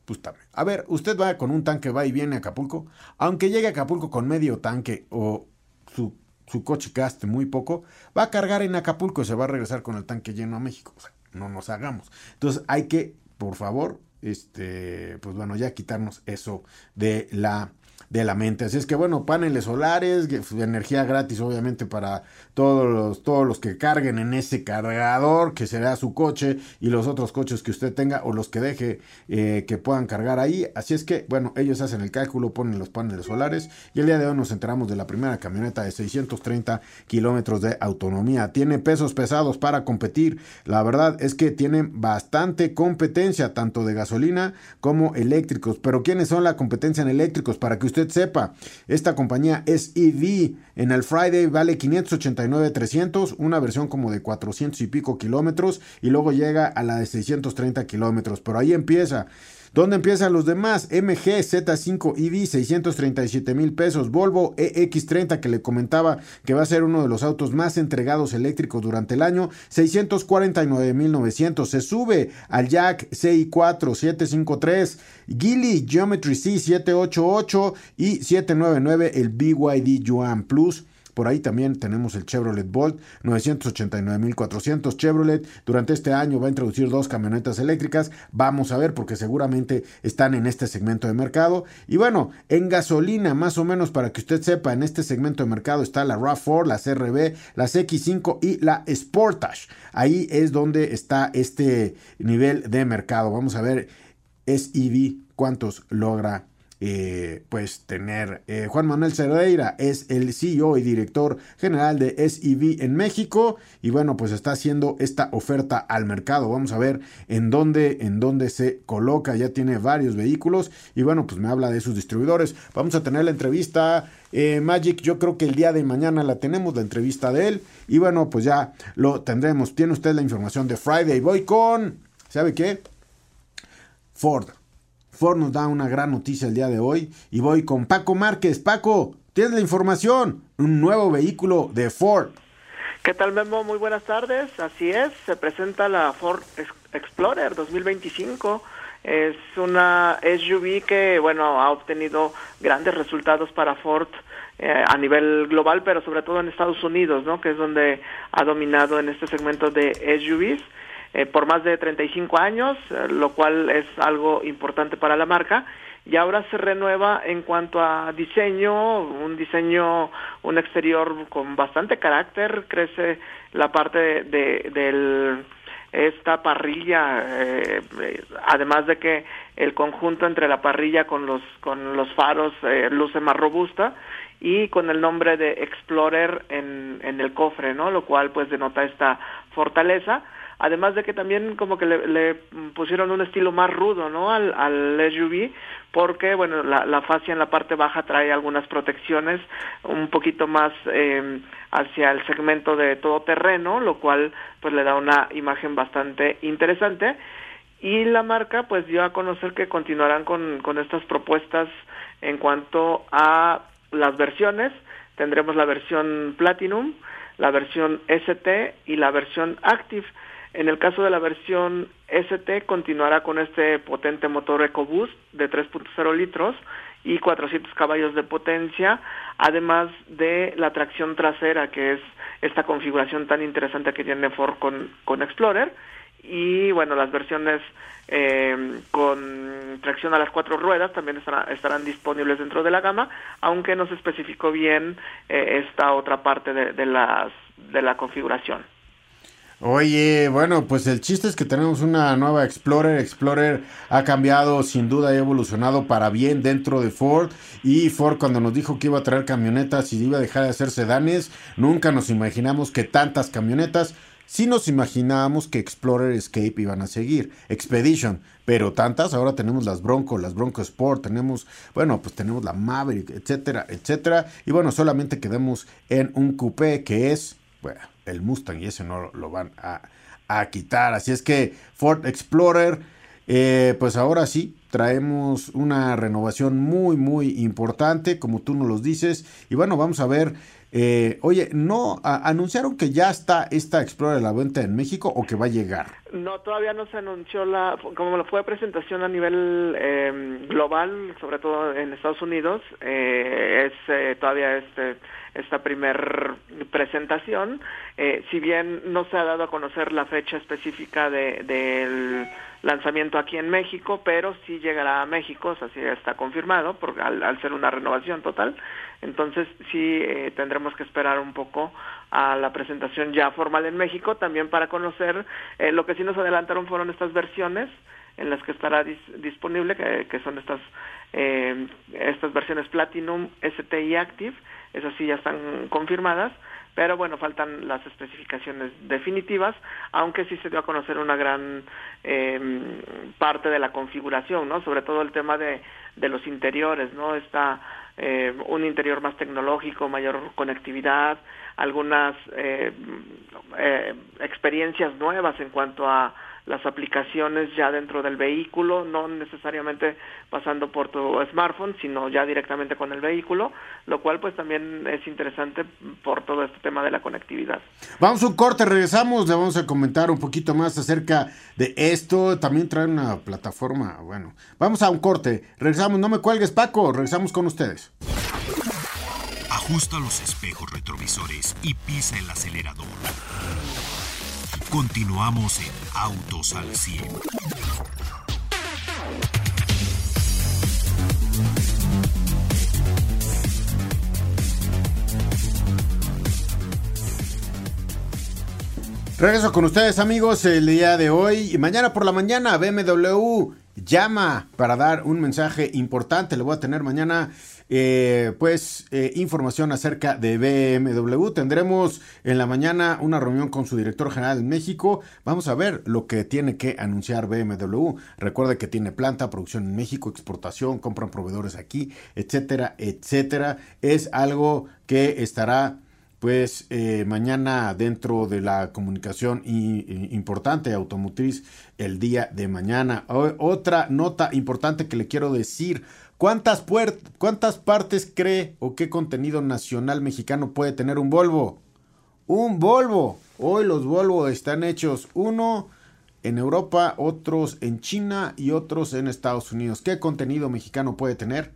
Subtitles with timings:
[0.05, 0.47] pues también.
[0.53, 2.87] A ver, usted va con un tanque, va y viene a Acapulco.
[3.17, 5.47] Aunque llegue a Acapulco con medio tanque o
[5.95, 6.15] su,
[6.47, 7.83] coche gaste muy poco,
[8.17, 10.61] va a cargar en Acapulco y se va a regresar con el tanque lleno a
[10.61, 10.95] México.
[10.97, 12.11] O sea, no nos hagamos.
[12.35, 17.73] Entonces hay que, por favor, este, pues bueno, ya quitarnos eso de la
[18.15, 18.65] de la mente.
[18.65, 22.23] Así es que bueno, paneles solares, energía gratis obviamente para
[22.55, 27.09] todos los, todos los que carguen en ese cargador que será su coche y los
[27.09, 30.69] otros coches que usted tenga o los que deje eh, que puedan cargar ahí.
[30.77, 34.19] Así es que bueno, ellos hacen el cálculo, ponen los paneles solares y el día
[34.19, 38.53] de hoy nos enteramos de la primera camioneta de 630 kilómetros de autonomía.
[38.53, 40.39] Tiene pesos pesados para competir.
[40.67, 45.79] La verdad es que tienen bastante competencia tanto de gasolina como eléctricos.
[45.79, 47.59] Pero ¿quiénes son la competencia en eléctricos?
[47.59, 48.55] Para que usted sepa,
[48.89, 50.57] esta compañía es EV.
[50.77, 56.33] En el Friday vale 589-300, una versión como de 400 y pico kilómetros, y luego
[56.33, 58.41] llega a la de 630 kilómetros.
[58.41, 59.27] Pero ahí empieza.
[59.75, 60.87] ¿Dónde empiezan los demás?
[60.93, 64.13] MG Z5 EV 637 mil pesos.
[64.13, 68.35] Volvo EX30 que le comentaba que va a ser uno de los autos más entregados
[68.35, 69.51] eléctricos durante el año.
[69.71, 71.69] 649 mil 900.
[71.69, 74.99] Se sube al Jack CI4 753.
[75.27, 80.85] Gili Geometry C 788 y 799 el BYD Yuan Plus.
[81.15, 85.47] Por ahí también tenemos el Chevrolet Bolt 989.400 Chevrolet.
[85.65, 88.11] Durante este año va a introducir dos camionetas eléctricas.
[88.33, 91.65] Vamos a ver porque seguramente están en este segmento de mercado.
[91.87, 95.51] Y bueno, en gasolina, más o menos para que usted sepa, en este segmento de
[95.51, 99.69] mercado está la RAV4, la CRB, la X5 y la Sportage.
[99.93, 103.31] Ahí es donde está este nivel de mercado.
[103.31, 103.89] Vamos a ver
[104.47, 106.47] SEV cuántos logra
[106.87, 112.83] eh, pues tener eh, Juan Manuel Cerdeira es el CEO y director general de SEV
[112.83, 116.51] en México y bueno pues está haciendo esta oferta al mercado.
[116.51, 119.35] Vamos a ver en dónde en dónde se coloca.
[119.35, 122.55] Ya tiene varios vehículos y bueno pues me habla de sus distribuidores.
[122.75, 125.01] Vamos a tener la entrevista eh, Magic.
[125.01, 127.63] Yo creo que el día de mañana la tenemos la entrevista de él.
[127.89, 129.75] Y bueno pues ya lo tendremos.
[129.75, 131.21] Tiene usted la información de Friday.
[131.21, 131.97] Voy con
[132.29, 132.83] ¿sabe qué?
[134.13, 134.51] Ford
[135.25, 138.59] Ford nos da una gran noticia el día de hoy y voy con Paco Márquez.
[138.59, 142.29] Paco, tienes la información, un nuevo vehículo de Ford.
[143.03, 143.65] ¿Qué tal Memo?
[143.65, 144.51] Muy buenas tardes.
[144.61, 146.43] Así es, se presenta la Ford
[146.93, 148.63] Explorer 2025.
[149.03, 154.09] Es una SUV que, bueno, ha obtenido grandes resultados para Ford
[154.59, 157.41] eh, a nivel global, pero sobre todo en Estados Unidos, ¿no?
[157.41, 160.63] Que es donde ha dominado en este segmento de SUVs.
[161.17, 165.65] Eh, por más de 35 años, eh, lo cual es algo importante para la marca.
[166.05, 170.11] Y ahora se renueva en cuanto a diseño, un diseño,
[170.43, 173.21] un exterior con bastante carácter, crece
[173.53, 175.45] la parte de, del
[175.93, 177.83] esta parrilla, eh,
[178.49, 182.53] además de que el conjunto entre la parrilla con los con los faros
[182.91, 183.95] luce más robusta
[184.41, 187.93] y con el nombre de Explorer en, en el cofre, ¿no?
[187.93, 189.21] Lo cual pues denota esta
[189.55, 190.25] fortaleza
[190.59, 192.35] además de que también como que le,
[192.75, 194.33] pusieron un estilo más rudo, ¿no?
[194.33, 195.51] Al, al SUV,
[195.93, 199.41] porque, bueno, la, la fascia en la parte baja trae algunas protecciones
[199.85, 205.29] un poquito más eh, hacia el segmento de todoterreno, lo cual pues le da una
[205.33, 207.17] imagen bastante interesante.
[207.81, 211.69] Y la marca pues dio a conocer que continuarán con, con estas propuestas
[212.23, 214.73] en cuanto a las versiones.
[215.17, 216.95] Tendremos la versión Platinum,
[217.39, 220.07] la versión ST y la versión Active.
[220.55, 226.17] En el caso de la versión ST continuará con este potente motor EcoBoost de 3.0
[226.17, 226.55] litros
[227.03, 229.01] y 400 caballos de potencia,
[229.37, 232.01] además de la tracción trasera, que es
[232.41, 235.75] esta configuración tan interesante que tiene Ford con, con Explorer.
[236.23, 237.61] Y bueno, las versiones
[238.07, 243.09] eh, con tracción a las cuatro ruedas también estarán, disponibles dentro de la gama,
[243.41, 244.97] aunque no se especificó bien
[245.29, 246.87] eh, esta otra parte de, de,
[247.57, 248.74] de la configuración.
[249.67, 253.01] Oye, bueno, pues el chiste es que tenemos una nueva Explorer.
[253.01, 257.31] Explorer ha cambiado, sin duda, ha evolucionado para bien dentro de Ford.
[257.63, 260.51] Y Ford cuando nos dijo que iba a traer camionetas y iba a dejar de
[260.51, 263.95] hacer sedanes, nunca nos imaginamos que tantas camionetas
[264.27, 269.83] Sí nos imaginábamos que Explorer, Escape iban a seguir, Expedition, pero tantas, ahora tenemos las
[269.83, 275.21] Bronco, las Bronco Sport, tenemos, bueno, pues tenemos la Maverick, etcétera, etcétera, y bueno, solamente
[275.21, 277.37] quedamos en un coupé que es,
[278.07, 279.81] el Mustang y ese no lo van a,
[280.51, 282.81] quitar, así es que Ford Explorer,
[283.29, 289.25] eh, pues ahora sí, traemos una renovación muy, muy importante, como tú nos lo dices,
[289.49, 290.35] y bueno, vamos a ver
[290.77, 295.25] eh, oye, ¿no anunciaron que ya está esta Explorer a la venta en México o
[295.25, 295.87] que va a llegar?
[296.11, 301.73] No, todavía no se anunció la, como fue presentación a nivel em, global, sobre todo
[301.75, 304.97] en Estados Unidos, eh, es eh, todavía este
[305.35, 306.33] esta primer
[306.71, 307.61] presentación,
[307.97, 312.29] eh, si bien no se ha dado a conocer la fecha específica del
[312.63, 317.01] lanzamiento aquí en México, pero sí llegará a México, o sea, sí está confirmado, por,
[317.01, 318.57] al, ser una renovación total.
[319.03, 321.73] Entonces sí eh, tendremos que esperar un poco
[322.11, 325.27] a la presentación ya formal en México, también para conocer,
[325.59, 327.69] eh, lo que sí nos adelantaron fueron estas versiones
[328.17, 330.61] en las que estará disponible, que, que, son estas,
[331.13, 334.35] eh, estas versiones Platinum, ST y Active,
[334.75, 336.33] esas sí ya están confirmadas,
[336.75, 339.55] pero bueno, faltan las especificaciones definitivas,
[339.93, 341.63] aunque sí se dio a conocer una gran
[342.03, 342.41] eh,
[343.17, 344.61] parte de la configuración, ¿no?
[344.63, 345.63] Sobre todo el tema de,
[345.97, 347.15] de los interiores, ¿no?
[347.15, 347.61] Está
[347.97, 351.17] eh, un interior más tecnológico, mayor conectividad,
[351.57, 352.73] algunas eh,
[353.57, 356.13] eh, experiencias nuevas en cuanto a
[356.47, 359.97] las aplicaciones ya dentro del vehículo, no necesariamente
[360.29, 363.53] pasando por tu smartphone, sino ya directamente con el vehículo,
[363.87, 365.65] lo cual pues también es interesante
[366.03, 367.61] por todo este tema de la conectividad.
[367.99, 372.39] Vamos a un corte, regresamos, le vamos a comentar un poquito más acerca de esto,
[372.39, 377.33] también trae una plataforma, bueno, vamos a un corte, regresamos, no me cuelgues Paco, regresamos
[377.33, 377.93] con ustedes.
[379.51, 382.85] Ajusta los espejos retrovisores y pisa el acelerador
[384.75, 387.05] Continuamos en Autos al 100.
[399.25, 404.51] Regreso con ustedes amigos el día de hoy y mañana por la mañana BMW llama
[404.55, 406.37] para dar un mensaje importante.
[406.37, 407.33] Le voy a tener mañana
[407.71, 411.31] eh, pues eh, información acerca de BMW.
[411.31, 415.01] Tendremos en la mañana una reunión con su director general en México.
[415.25, 417.95] Vamos a ver lo que tiene que anunciar BMW.
[418.19, 423.57] Recuerde que tiene planta, producción en México, exportación, compran proveedores aquí, etcétera, etcétera.
[423.81, 425.79] Es algo que estará
[426.25, 431.45] pues eh, mañana dentro de la comunicación importante automotriz
[431.77, 433.05] el día de mañana.
[433.09, 435.85] otra nota importante que le quiero decir.
[436.17, 436.65] ¿Cuántas,
[437.19, 441.59] ¿Cuántas partes cree o qué contenido nacional mexicano puede tener un Volvo?
[442.27, 443.19] Un Volvo.
[443.39, 445.69] Hoy los Volvo están hechos uno
[446.23, 449.83] en Europa, otros en China y otros en Estados Unidos.
[449.83, 451.53] ¿Qué contenido mexicano puede tener?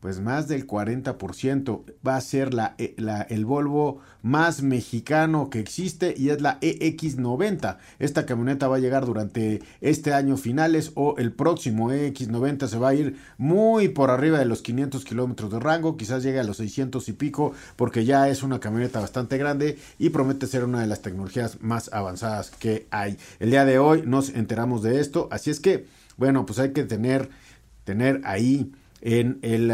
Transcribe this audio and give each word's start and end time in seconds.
Pues 0.00 0.20
más 0.20 0.48
del 0.48 0.66
40% 0.66 1.82
va 2.06 2.16
a 2.16 2.20
ser 2.20 2.50
eh, 2.78 2.94
la, 2.98 3.22
el 3.22 3.44
Volvo 3.44 4.00
más 4.22 4.62
mexicano 4.62 5.50
que 5.50 5.60
existe 5.60 6.14
y 6.16 6.30
es 6.30 6.40
la 6.40 6.60
EX90. 6.60 7.78
Esta 7.98 8.26
camioneta 8.26 8.68
va 8.68 8.76
a 8.76 8.80
llegar 8.80 9.06
durante 9.06 9.62
este 9.80 10.12
año 10.12 10.36
finales 10.36 10.92
o 10.94 11.16
el 11.18 11.32
próximo 11.32 11.90
EX90 11.90 12.68
se 12.68 12.78
va 12.78 12.90
a 12.90 12.94
ir 12.94 13.16
muy 13.36 13.88
por 13.88 14.10
arriba 14.10 14.38
de 14.38 14.44
los 14.44 14.62
500 14.62 15.04
kilómetros 15.04 15.50
de 15.50 15.60
rango, 15.60 15.96
quizás 15.96 16.22
llegue 16.22 16.40
a 16.40 16.44
los 16.44 16.58
600 16.58 17.08
y 17.08 17.12
pico 17.12 17.52
porque 17.76 18.04
ya 18.04 18.28
es 18.28 18.42
una 18.42 18.60
camioneta 18.60 19.00
bastante 19.00 19.38
grande 19.38 19.78
y 19.98 20.10
promete 20.10 20.46
ser 20.46 20.64
una 20.64 20.80
de 20.80 20.86
las 20.86 21.02
tecnologías 21.02 21.60
más 21.60 21.92
avanzadas 21.92 22.50
que 22.50 22.86
hay. 22.90 23.18
El 23.40 23.50
día 23.50 23.64
de 23.64 23.78
hoy 23.78 24.02
nos 24.04 24.30
enteramos 24.30 24.82
de 24.82 25.00
esto, 25.00 25.28
así 25.30 25.50
es 25.50 25.60
que, 25.60 25.86
bueno, 26.16 26.46
pues 26.46 26.58
hay 26.58 26.72
que 26.72 26.84
tener, 26.84 27.30
tener 27.84 28.20
ahí 28.24 28.72
en 29.00 29.38
el, 29.42 29.72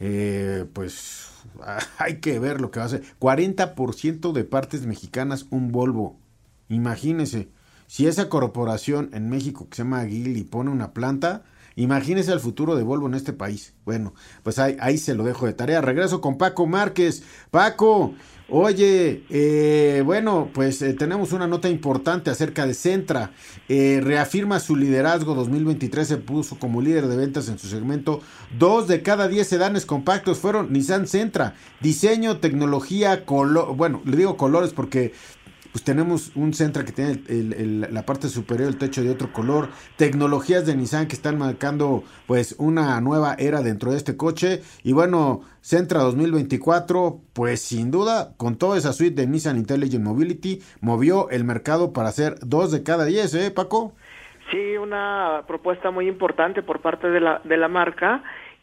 eh, 0.00 0.64
pues 0.72 1.28
hay 1.98 2.20
que 2.20 2.38
ver 2.38 2.60
lo 2.60 2.70
que 2.70 2.80
va 2.80 2.84
a 2.84 2.86
hacer. 2.86 3.02
40% 3.20 4.32
de 4.32 4.44
partes 4.44 4.86
mexicanas, 4.86 5.46
un 5.50 5.72
Volvo. 5.72 6.18
Imagínese, 6.68 7.48
si 7.86 8.06
esa 8.06 8.28
corporación 8.28 9.10
en 9.12 9.28
México 9.28 9.68
que 9.68 9.76
se 9.76 9.82
llama 9.82 10.06
y 10.06 10.44
pone 10.44 10.70
una 10.70 10.92
planta, 10.92 11.42
imagínese 11.76 12.32
el 12.32 12.40
futuro 12.40 12.76
de 12.76 12.82
Volvo 12.82 13.06
en 13.06 13.14
este 13.14 13.32
país. 13.32 13.74
Bueno, 13.84 14.14
pues 14.42 14.58
ahí, 14.58 14.98
se 14.98 15.14
lo 15.14 15.24
dejo 15.24 15.46
de 15.46 15.52
tarea. 15.52 15.80
Regreso 15.80 16.20
con 16.20 16.38
Paco 16.38 16.66
Márquez. 16.66 17.22
Paco, 17.50 18.14
Oye, 18.54 19.24
eh, 19.30 20.02
bueno, 20.04 20.50
pues 20.52 20.82
eh, 20.82 20.92
tenemos 20.92 21.32
una 21.32 21.46
nota 21.46 21.70
importante 21.70 22.28
acerca 22.28 22.66
de 22.66 22.74
Centra. 22.74 23.30
Eh, 23.66 24.00
reafirma 24.04 24.60
su 24.60 24.76
liderazgo 24.76 25.34
2023, 25.34 26.06
se 26.06 26.16
puso 26.18 26.58
como 26.58 26.82
líder 26.82 27.06
de 27.06 27.16
ventas 27.16 27.48
en 27.48 27.58
su 27.58 27.66
segmento. 27.68 28.20
Dos 28.58 28.88
de 28.88 29.00
cada 29.00 29.26
diez 29.28 29.48
sedanes 29.48 29.86
compactos 29.86 30.38
fueron 30.38 30.70
Nissan 30.70 31.06
Centra. 31.06 31.54
Diseño, 31.80 32.40
tecnología, 32.40 33.24
color. 33.24 33.74
Bueno, 33.74 34.02
le 34.04 34.18
digo 34.18 34.36
colores 34.36 34.74
porque 34.74 35.14
pues 35.72 35.82
tenemos 35.84 36.36
un 36.36 36.52
Centra 36.52 36.84
que 36.84 36.92
tiene 36.92 37.22
la 37.90 38.02
parte 38.02 38.28
superior 38.28 38.68
del 38.68 38.78
techo 38.78 39.02
de 39.02 39.10
otro 39.10 39.32
color, 39.32 39.70
tecnologías 39.96 40.66
de 40.66 40.76
Nissan 40.76 41.08
que 41.08 41.16
están 41.16 41.38
marcando 41.38 42.04
pues 42.26 42.54
una 42.58 43.00
nueva 43.00 43.34
era 43.38 43.62
dentro 43.62 43.90
de 43.90 43.96
este 43.96 44.16
coche 44.16 44.62
y 44.84 44.92
bueno, 44.92 45.40
Centra 45.62 46.00
2024 46.00 47.20
pues 47.32 47.62
sin 47.62 47.90
duda 47.90 48.34
con 48.36 48.56
toda 48.56 48.76
esa 48.76 48.92
suite 48.92 49.20
de 49.20 49.26
Nissan 49.26 49.56
Intelligent 49.56 50.04
Mobility 50.04 50.60
movió 50.80 51.30
el 51.30 51.44
mercado 51.44 51.92
para 51.92 52.10
hacer 52.10 52.36
dos 52.40 52.70
de 52.70 52.82
cada 52.82 53.06
diez, 53.06 53.34
¿eh 53.34 53.50
Paco? 53.50 53.94
Sí, 54.50 54.76
una 54.76 55.44
propuesta 55.46 55.90
muy 55.90 56.06
importante 56.06 56.62
por 56.62 56.80
parte 56.80 57.08
de 57.08 57.20
la, 57.20 57.40
de 57.44 57.56
la 57.56 57.68
marca 57.68 58.22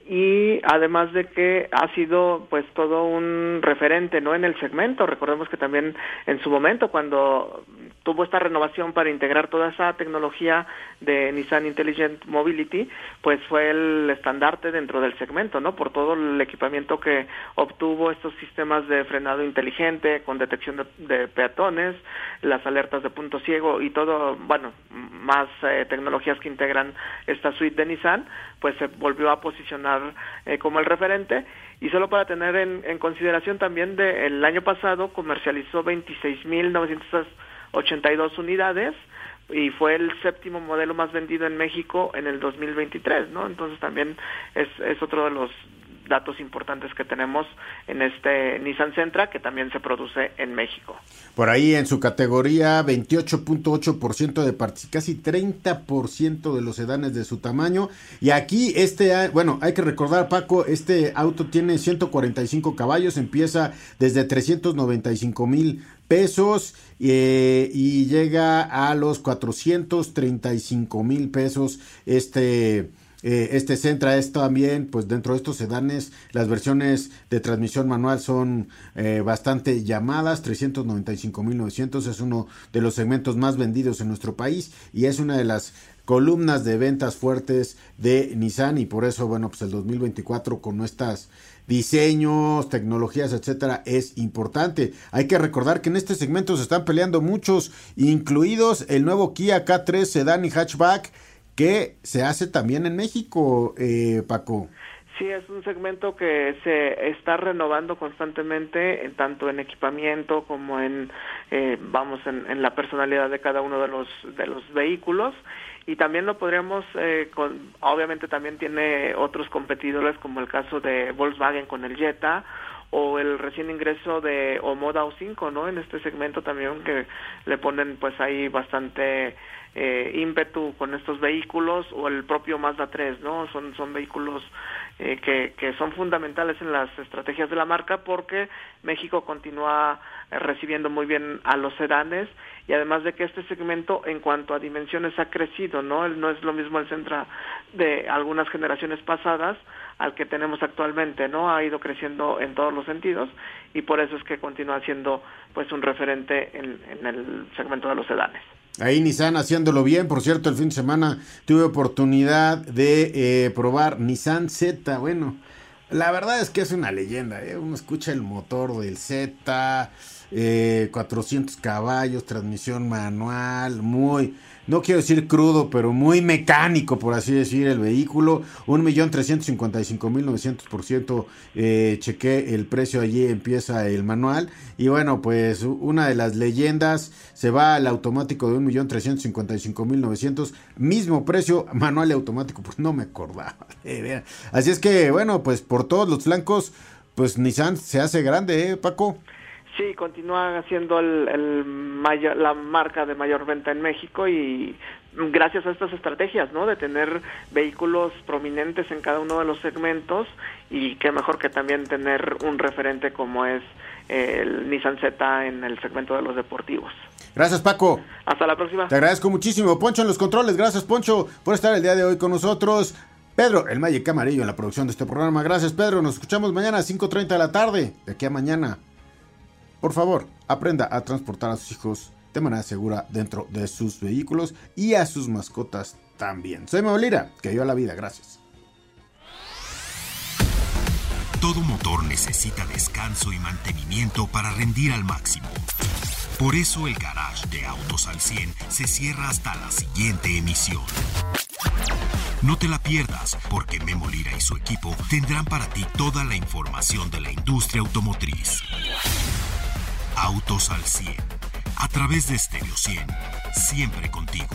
y 0.09 0.59
además 0.63 1.13
de 1.13 1.25
que 1.25 1.69
ha 1.71 1.93
sido 1.93 2.47
pues 2.49 2.65
todo 2.73 3.03
un 3.03 3.59
referente 3.61 4.19
no 4.21 4.33
en 4.33 4.43
el 4.43 4.59
segmento. 4.59 5.05
Recordemos 5.05 5.47
que 5.49 5.57
también 5.57 5.95
en 6.25 6.41
su 6.41 6.49
momento 6.49 6.89
cuando 6.89 7.63
tuvo 8.03 8.23
esta 8.23 8.39
renovación 8.39 8.93
para 8.93 9.09
integrar 9.09 9.47
toda 9.47 9.69
esa 9.69 9.93
tecnología 9.93 10.65
de 11.01 11.31
Nissan 11.31 11.65
Intelligent 11.65 12.25
Mobility, 12.25 12.89
pues 13.21 13.39
fue 13.47 13.69
el 13.69 14.09
estandarte 14.09 14.71
dentro 14.71 15.01
del 15.01 15.17
segmento, 15.17 15.59
¿no? 15.59 15.75
Por 15.75 15.91
todo 15.91 16.13
el 16.13 16.39
equipamiento 16.41 16.99
que 16.99 17.27
obtuvo 17.55 18.11
estos 18.11 18.33
sistemas 18.35 18.87
de 18.87 19.03
frenado 19.05 19.43
inteligente 19.43 20.23
con 20.23 20.37
detección 20.37 20.87
de, 20.97 21.27
peatones, 21.27 21.95
las 22.41 22.65
alertas 22.65 23.03
de 23.03 23.09
punto 23.09 23.39
ciego 23.41 23.81
y 23.81 23.89
todo, 23.89 24.35
bueno, 24.35 24.71
más 24.89 25.47
eh, 25.63 25.85
tecnologías 25.89 26.39
que 26.39 26.49
integran 26.49 26.93
esta 27.27 27.51
suite 27.53 27.75
de 27.75 27.85
Nissan, 27.85 28.25
pues 28.59 28.75
se 28.77 28.87
volvió 28.87 29.29
a 29.29 29.41
posicionar 29.41 30.01
eh, 30.45 30.57
como 30.57 30.79
el 30.79 30.85
referente 30.85 31.45
y 31.81 31.89
solo 31.89 32.09
para 32.09 32.25
tener 32.25 32.55
en, 32.55 32.83
en 32.85 32.97
consideración 32.97 33.57
también 33.57 33.95
de 33.95 34.27
el 34.27 34.43
año 34.43 34.61
pasado 34.61 35.13
comercializó 35.13 35.83
26.982 37.73 38.37
unidades 38.37 38.95
y 39.49 39.69
fue 39.71 39.95
el 39.95 40.11
séptimo 40.21 40.59
modelo 40.59 40.93
más 40.93 41.11
vendido 41.11 41.47
en 41.47 41.57
México 41.57 42.11
en 42.13 42.27
el 42.27 42.39
2023, 42.39 43.29
¿no? 43.29 43.47
Entonces 43.47 43.79
también 43.79 44.15
es, 44.53 44.67
es 44.79 45.01
otro 45.01 45.25
de 45.25 45.31
los 45.31 45.51
datos 46.09 46.39
importantes 46.39 46.93
que 46.93 47.05
tenemos 47.05 47.47
en 47.87 48.01
este 48.01 48.59
Nissan 48.59 48.93
Sentra 48.95 49.29
que 49.29 49.39
también 49.39 49.71
se 49.71 49.79
produce 49.79 50.31
en 50.37 50.53
México. 50.53 50.95
Por 51.35 51.49
ahí 51.49 51.75
en 51.75 51.85
su 51.85 51.99
categoría 51.99 52.83
28.8% 52.83 54.43
de 54.43 54.57
casi 54.89 55.15
30% 55.15 56.55
de 56.55 56.61
los 56.61 56.75
sedanes 56.75 57.13
de 57.13 57.23
su 57.23 57.37
tamaño 57.37 57.89
y 58.19 58.31
aquí 58.31 58.73
este 58.75 59.29
bueno, 59.29 59.59
hay 59.61 59.73
que 59.73 59.81
recordar 59.81 60.27
Paco, 60.27 60.65
este 60.65 61.13
auto 61.15 61.45
tiene 61.45 61.77
145 61.77 62.75
caballos, 62.75 63.17
empieza 63.17 63.73
desde 63.99 64.23
395 64.23 65.47
mil 65.47 65.83
pesos 66.07 66.75
eh, 66.99 67.69
y 67.73 68.07
llega 68.07 68.63
a 68.63 68.93
los 68.95 69.19
435 69.19 71.03
mil 71.03 71.29
pesos 71.29 71.79
este 72.05 72.89
eh, 73.21 73.49
este 73.53 73.75
Centra 73.75 74.17
es 74.17 74.31
también, 74.31 74.87
pues 74.87 75.07
dentro 75.07 75.33
de 75.33 75.37
estos 75.37 75.57
sedanes, 75.57 76.11
las 76.31 76.47
versiones 76.47 77.11
de 77.29 77.39
transmisión 77.41 77.87
manual 77.87 78.19
son 78.19 78.69
eh, 78.95 79.21
bastante 79.25 79.83
llamadas, 79.83 80.43
395.900 80.43 82.07
es 82.07 82.21
uno 82.21 82.47
de 82.71 82.81
los 82.81 82.93
segmentos 82.93 83.35
más 83.35 83.57
vendidos 83.57 83.99
en 83.99 84.07
nuestro 84.07 84.35
país 84.35 84.71
y 84.93 85.05
es 85.05 85.19
una 85.19 85.37
de 85.37 85.43
las 85.43 85.73
columnas 86.05 86.63
de 86.63 86.77
ventas 86.77 87.17
fuertes 87.17 87.77
de 87.97 88.33
Nissan 88.35 88.77
y 88.77 88.85
por 88.85 89.05
eso, 89.05 89.27
bueno, 89.27 89.49
pues 89.49 89.61
el 89.61 89.69
2024 89.69 90.61
con 90.61 90.77
nuestras 90.77 91.29
diseños, 91.67 92.67
tecnologías, 92.69 93.31
etcétera, 93.31 93.83
es 93.85 94.17
importante. 94.17 94.93
Hay 95.11 95.27
que 95.27 95.37
recordar 95.37 95.81
que 95.81 95.89
en 95.89 95.97
este 95.97 96.15
segmento 96.15 96.57
se 96.57 96.63
están 96.63 96.83
peleando 96.83 97.21
muchos, 97.21 97.71
incluidos 97.95 98.85
el 98.89 99.05
nuevo 99.05 99.35
Kia 99.35 99.65
K3 99.65 100.05
sedán 100.05 100.45
y 100.45 100.49
hatchback 100.49 101.11
que 101.59 101.97
se 102.03 102.23
hace 102.23 102.47
también 102.47 102.85
en 102.85 102.95
México, 102.95 103.75
eh, 103.77 104.23
Paco. 104.25 104.69
Sí, 105.17 105.27
es 105.27 105.43
un 105.49 105.61
segmento 105.65 106.15
que 106.15 106.55
se 106.63 107.09
está 107.09 107.35
renovando 107.35 107.99
constantemente, 107.99 109.03
en, 109.03 109.13
tanto 109.15 109.49
en 109.49 109.59
equipamiento 109.59 110.45
como 110.45 110.79
en, 110.79 111.11
eh, 111.51 111.77
vamos, 111.77 112.21
en, 112.25 112.61
la 112.61 112.75
personalidad 112.75 113.29
de 113.29 113.41
cada 113.41 113.59
uno 113.59 113.81
de 113.81 113.89
los 113.89 114.07
de 114.37 114.47
los 114.47 114.63
vehículos. 114.73 115.35
Y 115.85 115.97
también 115.97 116.25
lo 116.25 116.37
podríamos, 116.37 116.85
eh, 116.95 117.29
obviamente 117.81 118.29
también 118.29 118.57
tiene 118.57 119.13
otros 119.15 119.49
competidores 119.49 120.17
como 120.19 120.39
el 120.39 120.47
caso 120.47 120.79
de 120.79 121.11
Volkswagen 121.11 121.65
con 121.65 121.83
el 121.83 121.97
Jetta 121.97 122.45
o 122.91 123.19
el 123.19 123.37
recién 123.37 123.69
ingreso 123.69 124.21
de 124.21 124.61
Omoda 124.63 125.03
O5, 125.03 125.51
¿no? 125.51 125.67
En 125.67 125.77
este 125.77 125.99
segmento 125.99 126.41
también 126.41 126.85
que 126.85 127.05
le 127.45 127.57
ponen 127.57 127.97
pues 127.97 128.17
ahí 128.21 128.47
bastante 128.47 129.35
eh, 129.75 130.11
ímpetu 130.15 130.73
con 130.77 130.93
estos 130.95 131.19
vehículos 131.19 131.85
o 131.93 132.07
el 132.07 132.23
propio 132.23 132.57
Mazda 132.57 132.87
3, 132.87 133.21
¿no? 133.21 133.47
Son, 133.51 133.75
son 133.75 133.93
vehículos 133.93 134.43
eh, 134.97 135.17
que, 135.55 135.73
son 135.77 135.91
fundamentales 135.93 136.59
en 136.61 136.71
las 136.71 136.89
estrategias 136.99 137.49
de 137.49 137.55
la 137.55 137.65
marca 137.65 138.03
porque 138.03 138.49
México 138.83 139.23
continúa 139.23 139.99
eh, 140.31 140.39
recibiendo 140.39 140.89
muy 140.89 141.05
bien 141.05 141.39
a 141.43 141.55
los 141.55 141.73
sedanes 141.75 142.27
y 142.67 142.73
además 142.73 143.03
de 143.03 143.13
que 143.13 143.23
este 143.23 143.43
segmento 143.43 144.01
en 144.05 144.19
cuanto 144.19 144.53
a 144.53 144.59
dimensiones 144.59 145.17
ha 145.19 145.29
crecido, 145.29 145.81
¿no? 145.81 146.07
No 146.09 146.31
es 146.31 146.43
lo 146.43 146.51
mismo 146.51 146.79
el 146.79 146.89
Centra 146.89 147.27
de 147.73 148.09
algunas 148.09 148.49
generaciones 148.49 148.99
pasadas 149.03 149.57
al 149.99 150.15
que 150.15 150.25
tenemos 150.25 150.61
actualmente, 150.63 151.27
¿no? 151.27 151.53
Ha 151.53 151.63
ido 151.63 151.79
creciendo 151.79 152.41
en 152.41 152.55
todos 152.55 152.73
los 152.73 152.85
sentidos 152.85 153.29
y 153.73 153.83
por 153.83 153.99
eso 153.99 154.15
es 154.15 154.23
que 154.23 154.39
continúa 154.39 154.81
siendo 154.81 155.23
pues 155.53 155.71
un 155.71 155.81
referente 155.81 156.57
en, 156.57 156.81
en 156.89 157.05
el 157.05 157.47
segmento 157.55 157.87
de 157.87 157.95
los 157.95 158.07
sedanes. 158.07 158.58
Ahí 158.79 159.01
Nissan 159.01 159.35
haciéndolo 159.35 159.83
bien. 159.83 160.07
Por 160.07 160.21
cierto, 160.21 160.49
el 160.49 160.55
fin 160.55 160.69
de 160.69 160.75
semana 160.75 161.21
tuve 161.45 161.63
oportunidad 161.63 162.57
de 162.59 163.45
eh, 163.45 163.49
probar 163.49 163.99
Nissan 163.99 164.49
Z. 164.49 164.97
Bueno, 164.99 165.35
la 165.89 166.11
verdad 166.11 166.39
es 166.39 166.49
que 166.49 166.61
es 166.61 166.71
una 166.71 166.91
leyenda. 166.91 167.43
¿eh? 167.43 167.57
Uno 167.57 167.75
escucha 167.75 168.11
el 168.13 168.21
motor 168.21 168.79
del 168.79 168.97
Z, 168.97 169.91
eh, 170.31 170.89
400 170.93 171.57
caballos, 171.57 172.25
transmisión 172.25 172.87
manual, 172.87 173.81
muy 173.81 174.35
no 174.69 174.81
quiero 174.83 175.01
decir 175.01 175.27
crudo, 175.27 175.71
pero 175.71 175.91
muy 175.93 176.21
mecánico, 176.21 176.99
por 176.99 177.15
así 177.15 177.33
decir, 177.33 177.65
el 177.67 177.79
vehículo. 177.79 178.43
1.355.900%. 178.67 181.25
Eh, 181.55 181.97
chequé 181.99 182.53
el 182.53 182.67
precio, 182.67 183.01
allí 183.01 183.25
empieza 183.25 183.87
el 183.87 184.03
manual. 184.03 184.51
Y 184.77 184.89
bueno, 184.89 185.23
pues 185.23 185.63
una 185.63 186.07
de 186.07 186.13
las 186.13 186.35
leyendas 186.35 187.11
se 187.33 187.49
va 187.49 187.73
al 187.73 187.87
automático 187.87 188.51
de 188.51 188.59
1.355.900. 188.59 190.53
Mismo 190.77 191.25
precio, 191.25 191.65
manual 191.73 192.09
y 192.09 192.11
automático, 192.13 192.61
pues 192.63 192.77
no 192.77 192.93
me 192.93 193.01
acordaba. 193.03 193.57
Así 194.51 194.69
es 194.69 194.77
que, 194.77 195.09
bueno, 195.09 195.41
pues 195.41 195.61
por 195.61 195.85
todos 195.85 196.07
los 196.07 196.25
flancos, 196.25 196.73
pues 197.15 197.39
Nissan 197.39 197.75
se 197.75 197.99
hace 197.99 198.21
grande, 198.21 198.69
¿eh, 198.69 198.77
Paco? 198.77 199.17
Sí, 199.79 199.93
continúa 199.93 200.61
siendo 200.67 200.99
el, 200.99 201.63
mayor, 201.63 202.35
la 202.35 202.53
marca 202.53 203.05
de 203.05 203.15
mayor 203.15 203.45
venta 203.45 203.71
en 203.71 203.81
México 203.81 204.27
y 204.27 204.75
gracias 205.13 205.65
a 205.65 205.71
estas 205.71 205.93
estrategias, 205.93 206.51
¿no? 206.51 206.65
De 206.65 206.75
tener 206.75 207.21
vehículos 207.51 208.11
prominentes 208.27 208.91
en 208.91 208.99
cada 208.99 209.21
uno 209.21 209.39
de 209.39 209.45
los 209.45 209.57
segmentos 209.61 210.27
y 210.69 210.95
qué 210.95 211.13
mejor 211.13 211.37
que 211.39 211.47
también 211.47 211.85
tener 211.85 212.35
un 212.43 212.59
referente 212.59 213.13
como 213.13 213.45
es 213.45 213.63
el 214.09 214.69
Nissan 214.69 214.97
Z 214.97 215.45
en 215.45 215.63
el 215.63 215.79
segmento 215.79 216.13
de 216.13 216.23
los 216.23 216.35
deportivos. 216.35 216.91
Gracias, 217.33 217.61
Paco. 217.61 218.01
Hasta 218.25 218.45
la 218.45 218.57
próxima. 218.57 218.89
Te 218.89 218.95
agradezco 218.95 219.29
muchísimo. 219.29 219.79
Poncho 219.79 220.01
en 220.01 220.09
los 220.09 220.17
controles. 220.17 220.57
Gracias, 220.57 220.83
Poncho, 220.83 221.25
por 221.45 221.55
estar 221.55 221.73
el 221.73 221.81
día 221.81 221.95
de 221.95 222.03
hoy 222.03 222.17
con 222.17 222.31
nosotros. 222.31 222.95
Pedro, 223.33 223.65
el 223.69 223.79
Magic 223.79 224.03
Camarillo 224.03 224.41
en 224.41 224.47
la 224.47 224.57
producción 224.57 224.87
de 224.87 224.91
este 224.91 225.05
programa. 225.05 225.41
Gracias, 225.41 225.71
Pedro. 225.71 226.01
Nos 226.01 226.15
escuchamos 226.15 226.51
mañana 226.51 226.79
a 226.79 226.81
5.30 226.81 227.27
de 227.27 227.37
la 227.37 227.53
tarde. 227.53 227.93
De 228.05 228.11
aquí 228.11 228.25
a 228.25 228.29
mañana. 228.29 228.77
Por 229.81 229.93
favor, 229.93 230.27
aprenda 230.47 230.87
a 230.91 231.01
transportar 231.01 231.51
a 231.51 231.57
sus 231.57 231.71
hijos 231.71 232.11
de 232.33 232.41
manera 232.41 232.63
segura 232.63 233.07
dentro 233.09 233.47
de 233.49 233.67
sus 233.67 233.99
vehículos 233.99 234.53
y 234.75 234.93
a 234.93 235.05
sus 235.05 235.29
mascotas 235.29 235.97
también. 236.17 236.67
Soy 236.67 236.81
Maulira, 236.81 237.31
que 237.41 237.49
dio 237.49 237.63
la 237.65 237.73
vida, 237.73 237.95
gracias. 237.95 238.39
Todo 241.39 241.61
motor 241.61 242.03
necesita 242.03 242.65
descanso 242.65 243.31
y 243.31 243.39
mantenimiento 243.39 244.27
para 244.27 244.51
rendir 244.51 244.91
al 244.91 245.05
máximo. 245.05 245.47
Por 246.37 246.55
eso 246.55 246.87
el 246.87 246.95
garage 246.95 247.47
de 247.47 247.65
Autos 247.65 248.07
al 248.07 248.19
100 248.19 248.53
se 248.69 248.87
cierra 248.87 249.29
hasta 249.29 249.55
la 249.55 249.71
siguiente 249.71 250.37
emisión. 250.37 250.83
No 252.41 252.57
te 252.57 252.67
la 252.67 252.81
pierdas, 252.81 253.37
porque 253.49 253.79
Memo 253.79 254.07
Lira 254.07 254.31
y 254.35 254.41
su 254.41 254.55
equipo 254.55 254.95
tendrán 255.09 255.45
para 255.45 255.69
ti 255.69 255.85
toda 255.97 256.23
la 256.23 256.35
información 256.35 257.09
de 257.11 257.21
la 257.21 257.31
industria 257.31 257.81
automotriz. 257.81 258.61
Autos 260.21 260.69
al 260.69 260.83
100. 260.83 261.15
A 261.77 261.87
través 261.87 262.27
de 262.27 262.37
Stereo 262.37 262.75
100. 262.75 263.07
Siempre 263.53 264.11
contigo. 264.11 264.47